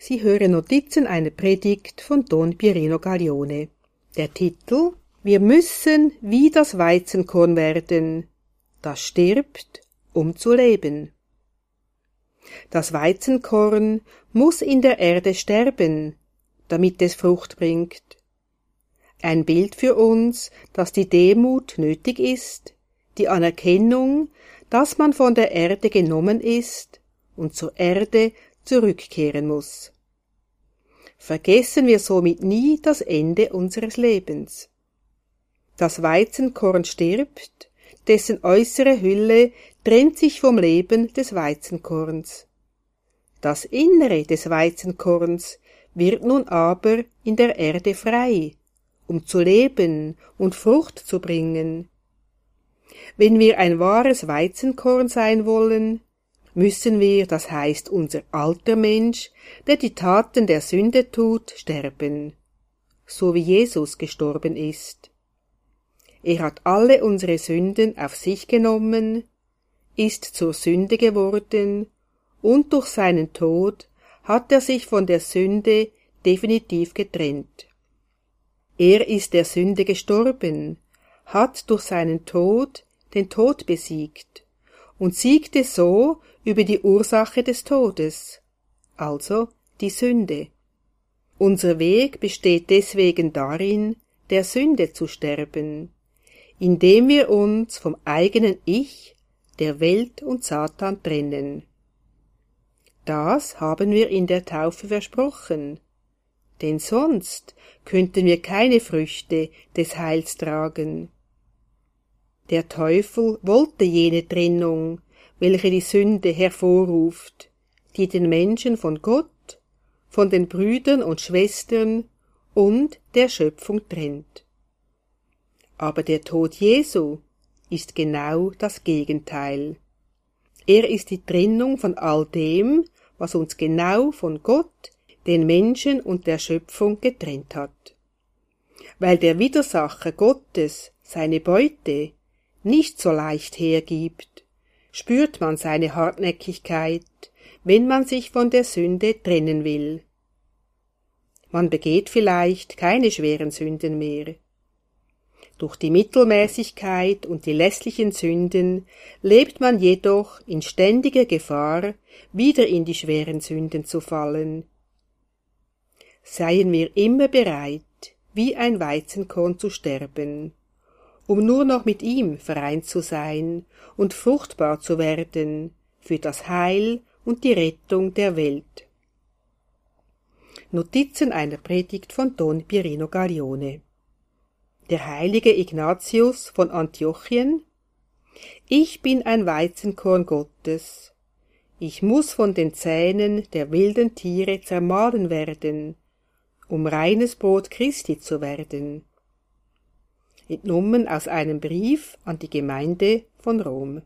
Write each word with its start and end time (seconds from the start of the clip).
Sie 0.00 0.22
hören 0.22 0.52
Notizen 0.52 1.08
einer 1.08 1.30
Predigt 1.30 2.00
von 2.00 2.24
Don 2.24 2.56
Pierino 2.56 3.00
Gaglione. 3.00 3.68
Der 4.16 4.32
Titel 4.32 4.92
Wir 5.24 5.40
müssen 5.40 6.12
wie 6.20 6.50
das 6.50 6.78
Weizenkorn 6.78 7.56
werden, 7.56 8.28
das 8.80 9.00
stirbt, 9.00 9.80
um 10.12 10.36
zu 10.36 10.54
leben. 10.54 11.10
Das 12.70 12.92
Weizenkorn 12.92 14.02
muss 14.32 14.62
in 14.62 14.82
der 14.82 15.00
Erde 15.00 15.34
sterben, 15.34 16.14
damit 16.68 17.02
es 17.02 17.16
Frucht 17.16 17.56
bringt. 17.56 18.02
Ein 19.20 19.44
Bild 19.44 19.74
für 19.74 19.96
uns, 19.96 20.52
dass 20.72 20.92
die 20.92 21.08
Demut 21.08 21.74
nötig 21.76 22.20
ist, 22.20 22.72
die 23.18 23.28
Anerkennung, 23.28 24.30
dass 24.70 24.96
man 24.96 25.12
von 25.12 25.34
der 25.34 25.50
Erde 25.50 25.90
genommen 25.90 26.40
ist 26.40 27.00
und 27.34 27.56
zur 27.56 27.76
Erde 27.76 28.30
zurückkehren 28.68 29.48
muss. 29.48 29.92
Vergessen 31.16 31.86
wir 31.86 31.98
somit 31.98 32.42
nie 32.42 32.80
das 32.80 33.00
Ende 33.00 33.52
unseres 33.52 33.96
Lebens. 33.96 34.68
Das 35.76 36.02
Weizenkorn 36.02 36.84
stirbt, 36.84 37.70
dessen 38.06 38.44
äußere 38.44 39.00
Hülle 39.00 39.52
trennt 39.84 40.18
sich 40.18 40.40
vom 40.40 40.58
Leben 40.58 41.12
des 41.12 41.34
Weizenkorns. 41.34 42.46
Das 43.40 43.64
Innere 43.64 44.24
des 44.24 44.50
Weizenkorns 44.50 45.58
wird 45.94 46.22
nun 46.22 46.46
aber 46.48 47.04
in 47.24 47.36
der 47.36 47.58
Erde 47.58 47.94
frei, 47.94 48.54
um 49.06 49.26
zu 49.26 49.40
leben 49.40 50.16
und 50.36 50.54
Frucht 50.54 50.98
zu 50.98 51.20
bringen. 51.20 51.88
Wenn 53.16 53.38
wir 53.38 53.58
ein 53.58 53.78
wahres 53.78 54.26
Weizenkorn 54.26 55.08
sein 55.08 55.46
wollen, 55.46 56.00
müssen 56.54 57.00
wir, 57.00 57.26
das 57.26 57.50
heißt 57.50 57.88
unser 57.88 58.22
alter 58.32 58.76
Mensch, 58.76 59.30
der 59.66 59.76
die 59.76 59.94
Taten 59.94 60.46
der 60.46 60.60
Sünde 60.60 61.10
tut, 61.10 61.52
sterben, 61.56 62.32
so 63.06 63.34
wie 63.34 63.40
Jesus 63.40 63.98
gestorben 63.98 64.56
ist. 64.56 65.10
Er 66.22 66.40
hat 66.40 66.60
alle 66.64 67.04
unsere 67.04 67.38
Sünden 67.38 67.96
auf 67.96 68.16
sich 68.16 68.48
genommen, 68.48 69.24
ist 69.96 70.24
zur 70.24 70.52
Sünde 70.52 70.98
geworden, 70.98 71.86
und 72.42 72.72
durch 72.72 72.86
seinen 72.86 73.32
Tod 73.32 73.88
hat 74.22 74.52
er 74.52 74.60
sich 74.60 74.86
von 74.86 75.06
der 75.06 75.20
Sünde 75.20 75.90
definitiv 76.24 76.94
getrennt. 76.94 77.68
Er 78.76 79.08
ist 79.08 79.32
der 79.32 79.44
Sünde 79.44 79.84
gestorben, 79.84 80.78
hat 81.24 81.68
durch 81.70 81.82
seinen 81.82 82.24
Tod 82.24 82.84
den 83.14 83.28
Tod 83.28 83.66
besiegt 83.66 84.44
und 84.98 85.14
siegte 85.14 85.64
so 85.64 86.20
über 86.44 86.64
die 86.64 86.80
Ursache 86.80 87.42
des 87.42 87.64
Todes, 87.64 88.40
also 88.96 89.48
die 89.80 89.90
Sünde. 89.90 90.48
Unser 91.38 91.78
Weg 91.78 92.20
besteht 92.20 92.68
deswegen 92.70 93.32
darin, 93.32 93.96
der 94.30 94.44
Sünde 94.44 94.92
zu 94.92 95.06
sterben, 95.06 95.92
indem 96.58 97.08
wir 97.08 97.30
uns 97.30 97.78
vom 97.78 97.96
eigenen 98.04 98.58
Ich, 98.64 99.14
der 99.58 99.80
Welt 99.80 100.22
und 100.22 100.44
Satan 100.44 101.02
trennen. 101.02 101.62
Das 103.04 103.60
haben 103.60 103.90
wir 103.92 104.08
in 104.10 104.26
der 104.26 104.44
Taufe 104.44 104.88
versprochen, 104.88 105.80
denn 106.60 106.78
sonst 106.78 107.54
könnten 107.84 108.26
wir 108.26 108.42
keine 108.42 108.80
Früchte 108.80 109.50
des 109.76 109.96
Heils 109.96 110.36
tragen. 110.36 111.08
Der 112.50 112.68
Teufel 112.68 113.38
wollte 113.42 113.84
jene 113.84 114.26
Trennung, 114.26 115.00
welche 115.38 115.70
die 115.70 115.82
Sünde 115.82 116.30
hervorruft, 116.30 117.50
die 117.96 118.08
den 118.08 118.28
Menschen 118.28 118.76
von 118.76 119.02
Gott, 119.02 119.60
von 120.08 120.30
den 120.30 120.48
Brüdern 120.48 121.02
und 121.02 121.20
Schwestern 121.20 122.04
und 122.54 123.00
der 123.14 123.28
Schöpfung 123.28 123.86
trennt. 123.88 124.44
Aber 125.76 126.02
der 126.02 126.22
Tod 126.22 126.54
Jesu 126.54 127.18
ist 127.70 127.94
genau 127.94 128.50
das 128.50 128.82
Gegenteil. 128.82 129.76
Er 130.66 130.88
ist 130.88 131.10
die 131.10 131.22
Trennung 131.22 131.76
von 131.76 131.96
all 131.98 132.26
dem, 132.26 132.84
was 133.18 133.34
uns 133.34 133.56
genau 133.56 134.10
von 134.10 134.42
Gott, 134.42 134.92
den 135.26 135.46
Menschen 135.46 136.00
und 136.00 136.26
der 136.26 136.38
Schöpfung 136.38 137.00
getrennt 137.00 137.54
hat. 137.54 137.94
Weil 138.98 139.18
der 139.18 139.38
Widersacher 139.38 140.12
Gottes 140.12 140.92
seine 141.02 141.40
Beute 141.40 142.12
nicht 142.68 143.00
so 143.00 143.10
leicht 143.10 143.58
hergibt, 143.58 144.44
spürt 144.92 145.40
man 145.40 145.56
seine 145.56 145.94
Hartnäckigkeit, 145.94 147.02
wenn 147.64 147.86
man 147.86 148.06
sich 148.06 148.30
von 148.30 148.50
der 148.50 148.64
Sünde 148.64 149.22
trennen 149.22 149.64
will. 149.64 150.02
Man 151.50 151.70
begeht 151.70 152.10
vielleicht 152.10 152.76
keine 152.76 153.10
schweren 153.10 153.50
Sünden 153.50 153.98
mehr. 153.98 154.34
Durch 155.58 155.74
die 155.76 155.90
Mittelmäßigkeit 155.90 157.26
und 157.26 157.46
die 157.46 157.52
lässlichen 157.52 158.12
Sünden 158.12 158.86
lebt 159.22 159.60
man 159.60 159.80
jedoch 159.80 160.40
in 160.46 160.62
ständiger 160.62 161.24
Gefahr, 161.24 161.94
wieder 162.32 162.66
in 162.66 162.84
die 162.84 162.94
schweren 162.94 163.40
Sünden 163.40 163.84
zu 163.84 164.00
fallen. 164.00 164.64
Seien 166.22 166.70
wir 166.70 166.96
immer 166.96 167.26
bereit, 167.26 167.82
wie 168.34 168.54
ein 168.54 168.78
Weizenkorn 168.78 169.58
zu 169.58 169.70
sterben, 169.70 170.52
um 171.28 171.46
nur 171.46 171.64
noch 171.64 171.84
mit 171.84 172.02
ihm 172.02 172.38
vereint 172.38 172.86
zu 172.86 173.00
sein 173.00 173.64
und 173.96 174.12
fruchtbar 174.12 174.80
zu 174.80 174.98
werden 174.98 175.72
für 176.00 176.18
das 176.18 176.48
Heil 176.48 177.02
und 177.24 177.44
die 177.44 177.52
Rettung 177.52 178.14
der 178.14 178.34
Welt. 178.34 178.88
Notizen 180.72 181.30
einer 181.30 181.58
Predigt 181.58 182.12
von 182.12 182.34
Don 182.34 182.64
Pierino 182.64 183.06
Gaglione 183.06 183.82
der 184.90 185.06
heilige 185.06 185.54
Ignatius 185.54 186.48
von 186.48 186.70
Antiochien 186.70 187.62
Ich 188.68 189.02
bin 189.02 189.22
ein 189.22 189.44
Weizenkorn 189.44 190.24
Gottes. 190.24 191.12
Ich 191.78 192.02
muss 192.02 192.32
von 192.32 192.54
den 192.54 192.72
Zähnen 192.72 193.46
der 193.52 193.70
wilden 193.70 194.14
Tiere 194.14 194.60
zermahlen 194.60 195.30
werden, 195.30 195.96
um 196.68 196.86
reines 196.86 197.36
Brot 197.36 197.70
Christi 197.70 198.18
zu 198.18 198.40
werden. 198.40 199.04
Entnommen 200.48 201.06
aus 201.06 201.28
einem 201.28 201.60
Brief 201.60 202.16
an 202.24 202.38
die 202.38 202.48
Gemeinde 202.48 203.24
von 203.38 203.60
Rom. 203.60 204.02